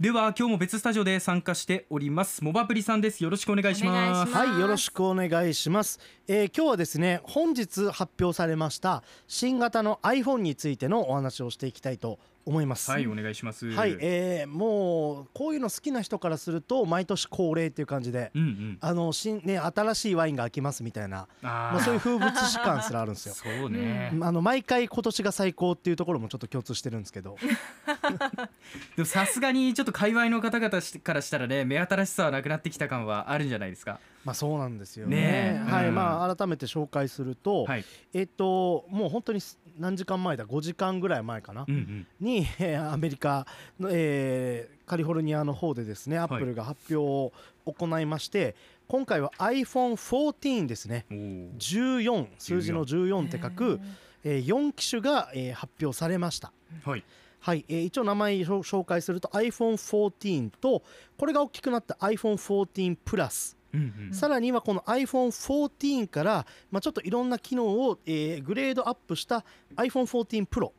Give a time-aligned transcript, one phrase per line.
[0.00, 2.42] では今日も別スタジオで参加しております。
[2.42, 3.22] モバプリさんです。
[3.22, 4.32] よろしくお願いします。
[4.32, 12.90] はいよろしくお願いします、えー、今日はですね本日発表されました新型の iPhone についてのお話をしていきたいと思います。
[12.90, 13.70] はいお願いします。
[13.70, 23.34] はい、えー、もうこういうの好きな人からすると毎年恒例っていう感じで、うんうん、あの新ね新しいワインが開きますみたいなまあそういう風物詩感すらあるんですよ。
[23.38, 24.12] そうね。
[24.20, 27.36] あの毎回今年が最高っていうところもちょっと共通してるんですけど。
[28.96, 34.00] でもさすがにちょっと界隈の方々からしたらね目新しさはなくなってきた感はあるんじゃないですか？
[34.24, 35.16] まあそうなんですよね。
[35.16, 39.40] ねはい、うん、まあ改めて紹介すると、はい、えっともう本当に
[39.78, 43.46] 何時間前だ？5時間ぐらい前かな、うんうん、に、えー、アメリカ
[43.78, 47.32] の、えー、カリフォルニアの方でですねアップルが発表を
[47.72, 48.54] 行いまして、はい、
[48.88, 51.06] 今回は iPhone14 ですね。
[51.10, 53.80] 14数字の14って書く、
[54.22, 56.52] えー、4機種が、えー、発表されました。
[56.84, 57.04] はい。
[57.42, 60.82] はい、えー、一応名前紹介すると iPhone14 と
[61.16, 69.44] これが大きくなった iPhone14 プラスうんうん、さらにはこの iPhone14 から、まあ、ちょっといろんな機能を、えー、グレードアップした
[69.76, 70.72] iPhone14 Pro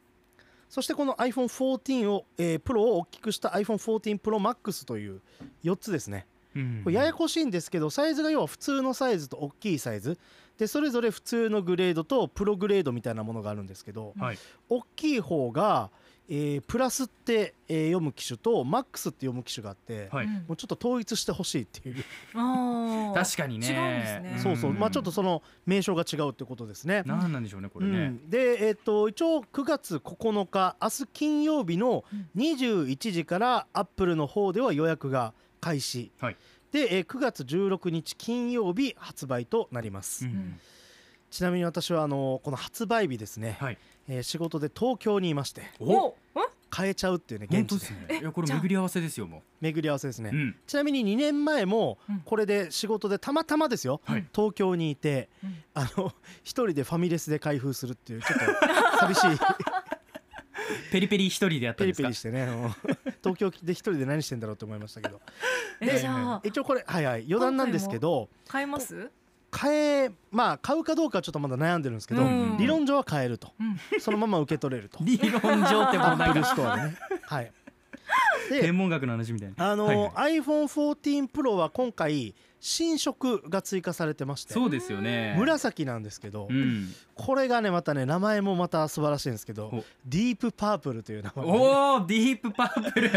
[0.70, 5.22] そしてこの iPhone14 を、えー、プロを大きくした iPhone14 Pro Max という
[5.64, 6.26] 4つですね、
[6.56, 10.18] うんうん、ややこしいんですけどサイズが要は普通のサイズと大きいサイズ。
[10.58, 14.38] でそれぞれ普通のグレードとプログレードみたいなものがあるんですけど、はい、
[14.70, 15.90] 大きい方が
[16.34, 22.06] えー、プラスって、えー、読む機種とマックスって読む機種があって、はい、もうちょっと統一してほしいっていう。
[23.14, 24.74] 確かにね、ね、そうそう。
[24.74, 27.04] まあちょっとその名称が違うってことですね。
[27.06, 32.06] 何なんでしょうねこれね、うん、でえっ、ー、と一応9月9日明日金曜日の
[32.38, 36.38] 21時からアップルの方では予約が開始、はい、
[36.72, 40.60] で、えー、9月16日金曜日発売となります、うん、
[41.32, 43.78] ちなみに私はあのこの発売日ですね、はい。
[44.08, 45.64] えー、仕事で東京にいまして。
[45.80, 46.16] お
[46.74, 46.96] 変え？
[46.96, 49.42] ちゃうっていうね現地で、ね、いやこれ巡り合わせですよもう。
[49.60, 59.40] 巡り合わせですね、うん、ちなみに2年前もこれで仕事でたまたまですよ、うん、東京にいて、うん、あの一人でファミレスで開封するっていうちょっと寂しい。
[60.94, 62.08] ペリペリ一人でやったんですか？
[62.08, 62.48] ペリペリしてね
[63.22, 65.20] 東京で一人で何してんだろうと思いましたけど。
[65.82, 66.06] で
[66.44, 69.12] 一応これはいはい余談なんですけど買えます？
[69.52, 72.24] 買えまあ買うかどうかはちょっとまだ悩んでるんですけど、
[72.58, 73.52] 理論上は買えると、
[74.00, 75.00] そのまま受け取れると。
[75.04, 77.52] 理論上ってもうなんかストアでねはい
[78.50, 79.72] 天文学の話みたいな。
[79.72, 82.34] あの、はいはい、iPhone14 Pro は今回
[82.64, 85.36] 新色が追加されてましてそうですよね。
[85.36, 93.10] 紫なんですけど、うん、これがねまたね名前もまた素晴らしいんですけどディープパープルという名前、ね、 おおディープパープル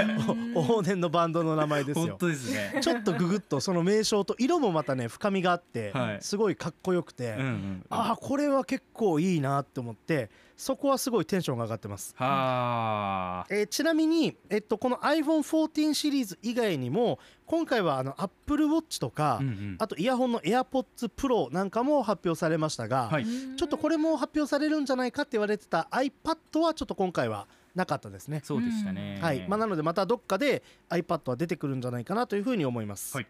[0.55, 12.15] 往年のバンドの名前ですよ本当ですねちょっとググッとその名称と色もまたね深みがあって、はい、すごいかっこよくて、うんうんうん、ああこれは結構いいなって思ってそこはすごいテンションが上がってます。
[12.17, 28.41] はえー、ちなみに、えっと、この iPhone14 シリーズ以外にも今回はあの Apple Watch とか、うんうん、あとイヤホンの AirPods Pro なんかも発表されましたが、はい、ちょっとこれも発表されるんじゃないかって言われてた iPad はちょっと今回はなかったですね。
[28.45, 29.47] そうでしたね、はい。
[29.49, 33.17] まあ、なのでまたどっかで iPad は出てくるんじゃないかなというふうに思います。
[33.17, 33.27] はい、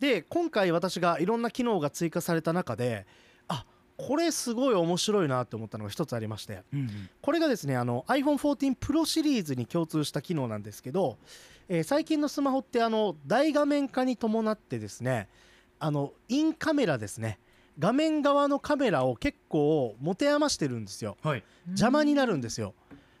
[0.00, 3.06] で今回私がいろんな機能が追加された中で
[3.46, 3.64] あ
[3.96, 11.18] これすごい面白いなって思ったのが一つありまして、うんうん、これがですねあの iPhone14 Pro シリーズに共通した機能なんですけど、
[11.68, 15.28] えー、最近のスマホってあの大画面化に伴ってですね
[15.78, 17.38] あのインカメラですね。
[17.78, 22.72] 画面側のカメラを結構持て余してるんですよ、はい、邪魔になるんですよ。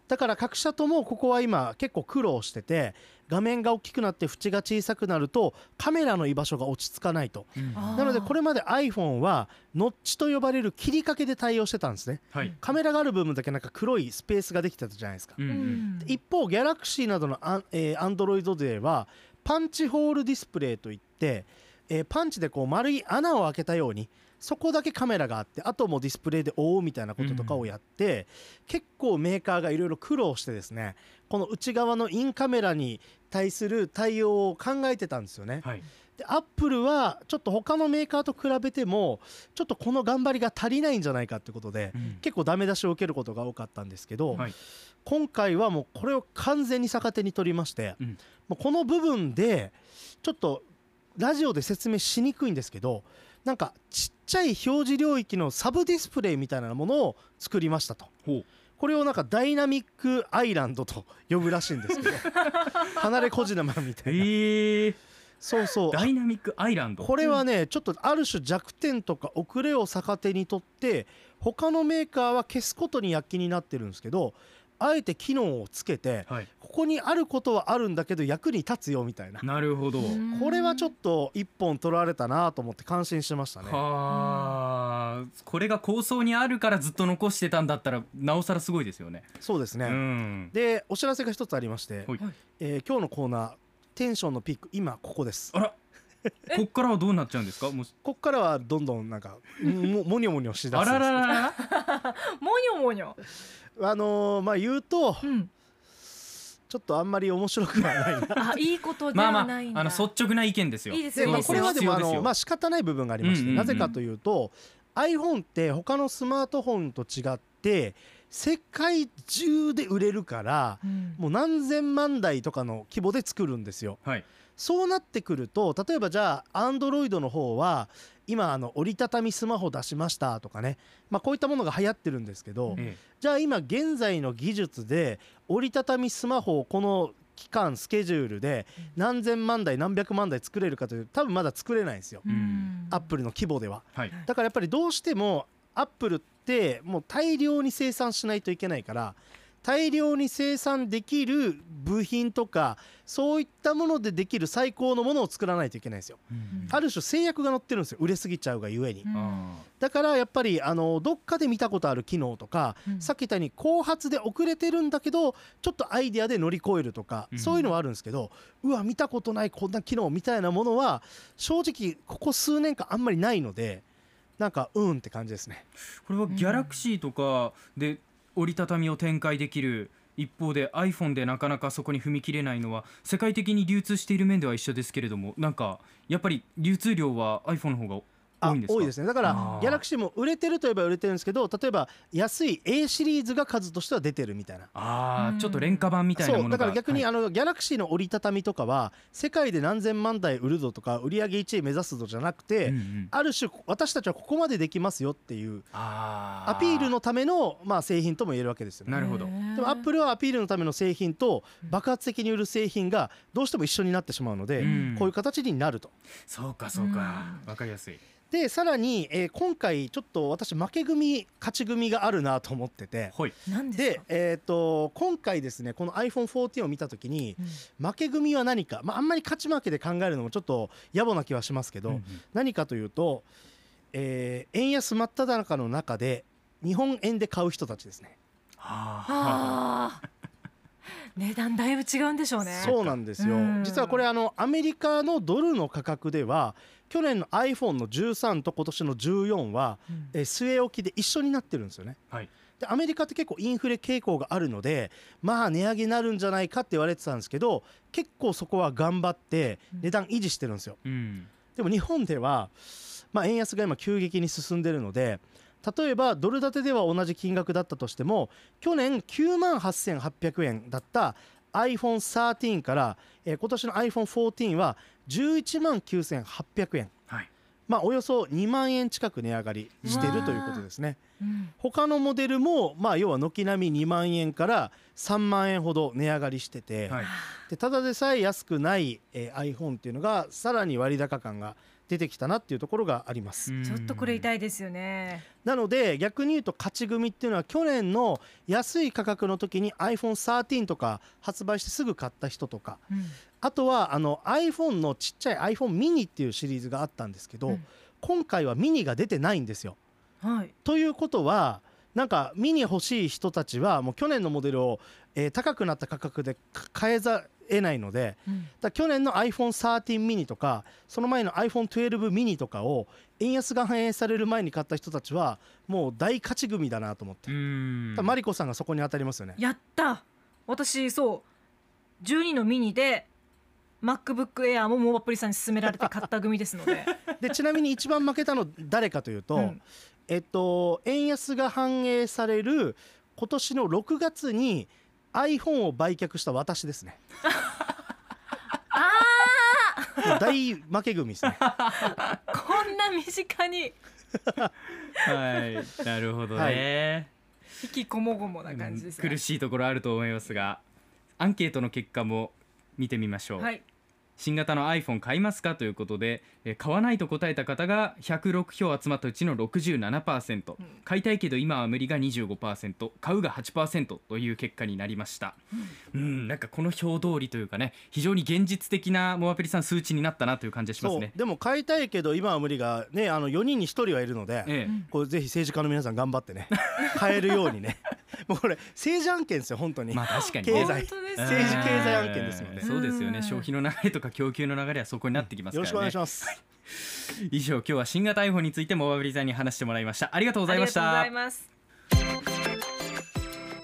[0.06, 2.94] だから各社ともここは今結構苦労してて
[3.28, 19.08] 画面が大きくなって縁が小さくなるとカメラの居場所が落ち着かないと、うん、なのでこれまで iPhone はノッチと呼ばれる切りかけで対応してたんですね、はい、カメラがある部分だけなんか黒いスペースができてたじゃないですか、うんうん、一方 Galaxy などのアン、えー、Android では
[19.42, 21.44] パンチホールディスプレイといって、
[21.88, 24.08] えー、パンチでこう丸い穴を開けたように
[24.44, 28.26] そこだけカメラがあってあともディスプレイで覆うみたいなこととかをやって、
[28.60, 30.96] うん、結構メーカーがいろいろ苦労してですね
[31.30, 35.62] この内側のインカメラに対する対応を考えてたんですよね。
[35.64, 35.82] はい。
[36.18, 39.18] でアップルはちょっと他のメーカーと比べても
[39.54, 44.54] ちょっとこの頑張りが足りないんじゃないかってことで、うん、結構ダメ出しを受けることが多かったんですけど、はい、
[45.04, 49.72] 今回はもうこれを完全に逆手に取りまして、うん、もうこの部分で
[50.22, 50.62] ちょっと
[51.18, 53.02] ラジオで説明しにくいんですけど
[53.44, 58.06] なんかちっちゃい表示領域のサブディスプレイみたいなものを作りましたと。
[58.76, 62.10] これをなんかダイナミックアイランドと呼ぶらしいんですけど
[63.00, 64.88] 離れ小島みたいな、え。
[64.88, 64.94] ー、
[65.38, 65.92] そうそう。
[65.92, 67.04] ダイナミックアイランド。
[67.04, 71.06] これはねちょっとある種弱点とか遅れを逆手にとって
[71.38, 74.34] 他のメーカーは消すことに躍起になってるんですけど
[74.84, 76.48] あえて機能をつけて、はい。
[76.60, 79.40] ここにあることはあるんだけど役に立つよみたいな。
[79.42, 80.00] なるほど。
[80.40, 83.70] これはちょっと一本取られたなと思って感心してましたね。
[83.70, 85.24] はあ。
[85.44, 89.22] これが構想にあるからずっと残してたんだったらなおさらすごいですよね。
[89.40, 90.50] そうですね、うん。
[90.52, 92.18] でお知らせが一つありまして、はい。
[92.60, 93.52] えー今日のコーナー
[93.94, 95.52] テンションのピーク今ここです。
[95.54, 95.72] あら。
[96.56, 97.68] こっからはどうなっちゃうんですか？
[98.02, 101.52] こっからはどんどんなんかももにょもにょしだすんですあらららら。
[102.40, 103.14] もにょもにょ。
[103.80, 105.50] あのーまあ言うとうん。
[106.68, 108.50] ちょっとあんまり面白くはないな。
[108.50, 109.78] あ、いいことでまあまはないんだ。
[109.78, 110.94] ああの率直な意見ですよ。
[110.96, 113.56] いいですでよまあこれはでもあのまあ仕方ない部分がありまして、うんうんうん。
[113.58, 114.50] なぜかというと
[114.96, 117.94] iPhone って他のスマートフォンと違って
[118.28, 121.14] 世界中で売れるからうん。
[121.16, 123.98] もう何千万台とかの規模で作るんですよ。
[124.04, 124.24] はい。
[124.56, 127.88] そうなってくると例えばじゃあ Android の方は
[128.26, 130.78] 今あの折りたたみスマホ出しましたとかね、
[131.10, 135.18] まあ、こういったものが流行ってるんですけど、えじゃあ今現在の技術で
[135.48, 138.66] 折りたたみスマホをこの期間スケジュールで
[138.96, 142.86] 何千万台何百万台作れるかというと多分まだ作れないんですよ、うん。
[142.90, 143.82] アップルの規模では。
[143.92, 144.12] はい。
[144.26, 149.14] だからやっぱりどうしてもアップルってもう大量に生産しないといけないから
[149.64, 152.76] 大量に生産できる部品とか
[153.06, 156.18] そういったものでできる最高のものを作らないといけないんですよ。
[156.30, 156.68] うん。
[156.70, 157.98] ある種制約が載ってるんですよ。
[158.00, 159.02] 売れすぎちゃうがゆえに。
[159.02, 159.16] うん。
[159.16, 163.00] あだからやっぱりあのどっかで見たことある機能とか、うん。
[163.00, 167.38] さっき言ったように後発で遅れてるんだけどちょっとアイデアで乗り越えるとか、うん。
[167.38, 168.30] そういうのはあるんですけど
[168.62, 171.02] うわ見たことないこんな機能みたいなものは
[171.36, 173.82] 正直ここ数年間あんまりないので
[174.38, 175.64] なんかうんって感じですね。
[176.06, 177.98] これはギャラクシーとかで
[178.36, 188.00] 折りたたみを展開できる一方で iPhone でなかなかそこに踏み切れないのは世界的に流通している面では一緒ですけれどもなんかやっぱり流通量は iPhone の方が
[188.50, 188.74] 多いんですか？
[188.74, 189.06] 多いですね。
[189.06, 194.64] だからギャラクシーも売れてるといえば売れてるんですけど例えば安い A シリーズが数としては出てるみたいな。
[194.64, 196.56] うんああちょっと廉価版みたいなものが。
[196.56, 203.08] そうだから逆にはいあのギャラクシーの折りたたみとかは世界で何千万台売るぞとか売り上げ1位目指すぞじゃなくて、うんうん。
[203.10, 208.92] ある種私たちはここまでできますよっていうあアピールのためのまあ製品とも言えるわけですよね。
[208.92, 209.26] なるほど。
[209.26, 214.96] でもアップルはアピールのための製品と爆発的に売る製品がどうしても一緒になってしまうので、うん。
[214.98, 215.90] こういう形になると。
[216.26, 217.24] そうかそうか。
[217.46, 217.98] わかりやすい
[218.30, 227.36] でさらに、えー今回ちょっと私負け組勝ち組があるなと思っててはい何ですか？、でえー、と今回ですねこの iPhone14 を見た時に
[227.80, 233.22] うん負け組は何か、まあ、あんまり勝ち負けで考えるのもちょっと野暮な気はしますけど、うんうん何かというと、
[233.92, 236.24] えー円安真っ只中の中で
[236.64, 238.16] 日本円で買う人たちですね。
[238.56, 240.00] はあ。
[241.16, 242.62] 値段だいぶ違うんでしょうね。
[242.64, 246.54] そうなんですようん実はこれあのアメリカのドルの価格では
[246.88, 251.96] 去年の iPhone の13と今年の14は、うんえー据え置きで一緒になってるんですよね。
[252.08, 252.28] はい
[252.60, 254.92] でアメリカって結構インフレ傾向があるので
[255.22, 260.76] まあ値上げになるんじゃないかって言われてたんですけど結構そこは頑張って値段維持してるんですよ。
[260.84, 261.26] うん
[261.56, 262.50] でも日本では、
[263.12, 265.20] まあ、円安が今急激に進んでるので
[265.76, 268.28] 例えばドル建てでは同じ金額だったとしても
[268.60, 271.14] 去年9万8800円だった
[271.54, 274.76] iPhone13 から、えー今年の iPhone14 は
[275.08, 276.90] 11万9800円。
[277.06, 277.30] はい。
[277.68, 280.98] まあおよそ2万円近く値上がりしてるということですね。
[281.22, 281.48] うん。
[281.58, 287.04] 他のモデルもまあ要は軒並み2万円から3万円ほど値上がりしてて、はい。
[287.48, 291.56] でただでさえ安くない、えー iPhone っていうのがさらに割高感が
[291.88, 295.24] 出てきたなっていうところがあります、ちょっとこれ痛いですよね。
[295.44, 303.04] なので逆に言うと勝ち組っていうのは去年の安い価格の時に iPhone13 とか発売してすぐ買った人とかうん
[303.40, 307.64] あとはあの iPhone のちっちゃい iPhone mini っていうシリーズがあったんですけど、うん
[308.04, 309.78] 今回はミニが出てないんですよ。
[310.20, 310.52] はい。
[310.62, 311.62] ということは
[311.94, 314.80] なんかミニ欲しい人たちはもう去年のモデルを、
[315.14, 322.86] えー高くなった価格でか買えざ得ないのでうんだ去年の iPhone13 mini とかその前の iPhone12 mini とかを
[323.20, 327.30] 円安が反映される前に買った人たちはもう大勝ち組だなと思って、
[328.02, 329.34] マリコさんがそこに当たりますよね。
[329.38, 330.04] やった。
[330.46, 331.22] 私そ
[332.02, 333.06] う12のミニで
[333.82, 336.84] MacBook Air もモバプリさんに勧められて買った組ですので。
[337.28, 339.62] でちなみに一番負けたの誰かというと、うん
[340.06, 342.76] えっと円安が反映される
[343.16, 344.68] 今年の6月に
[345.14, 346.98] iPhone を売却した私ですね。
[348.68, 351.36] あもう大負け組ですね。
[351.40, 353.72] あ こんな身近に
[355.06, 357.08] はいなるほどね、
[357.62, 359.08] 引きこもごもな感じですね。
[359.08, 360.60] 苦しいところあると思いますが
[361.16, 362.32] アンケートの結果も
[362.76, 363.62] 見てみましょう、はい。
[364.16, 370.54] 新型の iPhone 買いますかということで、えー買わないと答えた方が106票集まったうちの67%、
[370.84, 375.34] 買いたいけど今は無理が25%買うが8%という結果になりました。
[375.94, 376.28] うん。
[376.28, 381.12] なんかこの表通りというかね非常に現実的なモアペリさん数値になったなという感じがしますね。
[381.16, 384.84] でも買いたいけど今は無理がねあの4人に1人はいるので、ええ。
[384.90, 386.48] これぜひ政治家の皆さん頑張ってね
[386.96, 387.78] 買えるようにね
[388.28, 390.52] もうこれ政治案件ですよ本当に、まあ確かにね。
[390.60, 390.82] 経済。
[390.82, 392.68] 政治経済案件ですのでうん。
[392.68, 393.18] そうですよね。
[393.18, 395.64] うん消費の流れとか供給の流れはそこになってきますからね。
[395.64, 396.42] よろしくお願いします、
[397.30, 400.14] 以上今日は新型 iPhone についてモアペリさんに話してもらいました。
[400.14, 401.00] ありがとうございました。
[401.00, 401.30] ありがとう
[401.94, 402.44] ございます。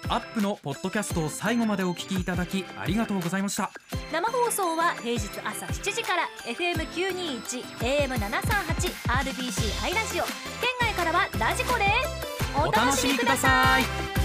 [0.09, 3.71] アップのポッドキャストを最後までお聞きいただきありがとうございました。
[4.13, 10.25] 生放送は平日朝7時から FM921 AM738 RBC ハイラジオ。
[10.25, 10.33] 県
[10.81, 14.20] 外からはラジコですお楽しみください